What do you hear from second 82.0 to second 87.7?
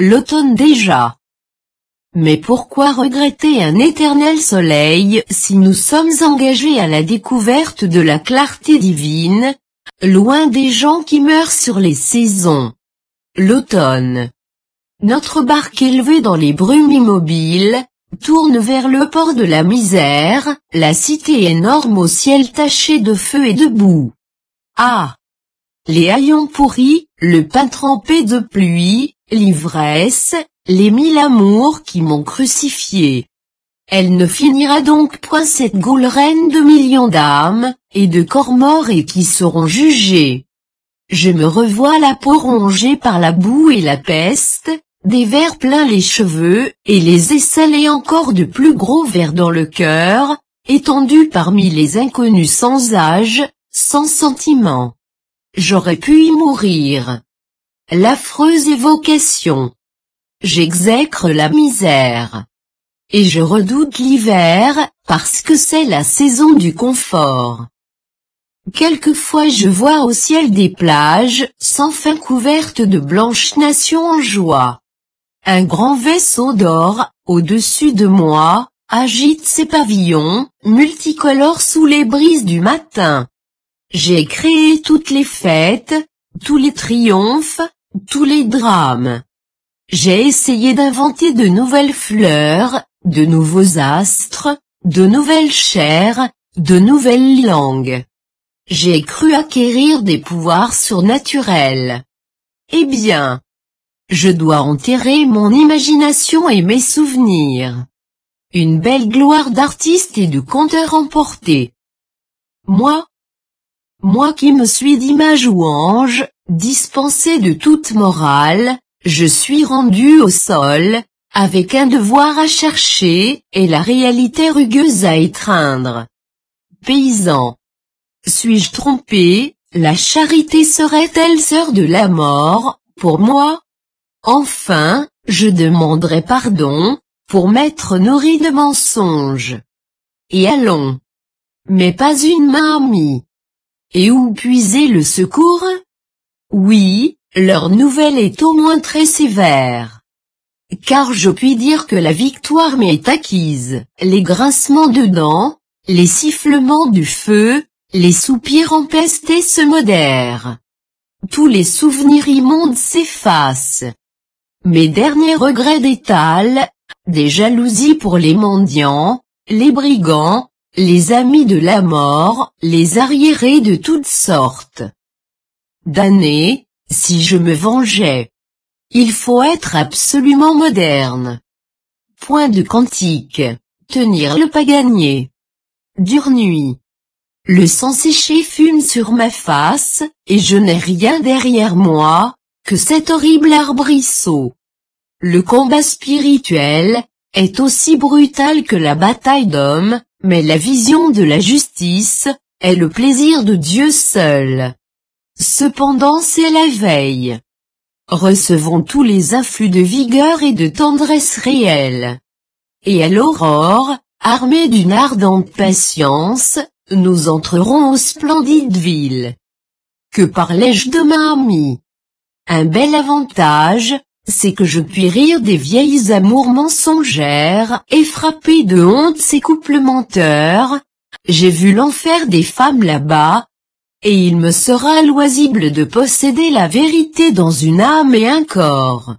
brises du matin. J'ai créé toutes les fêtes, tous les triomphes,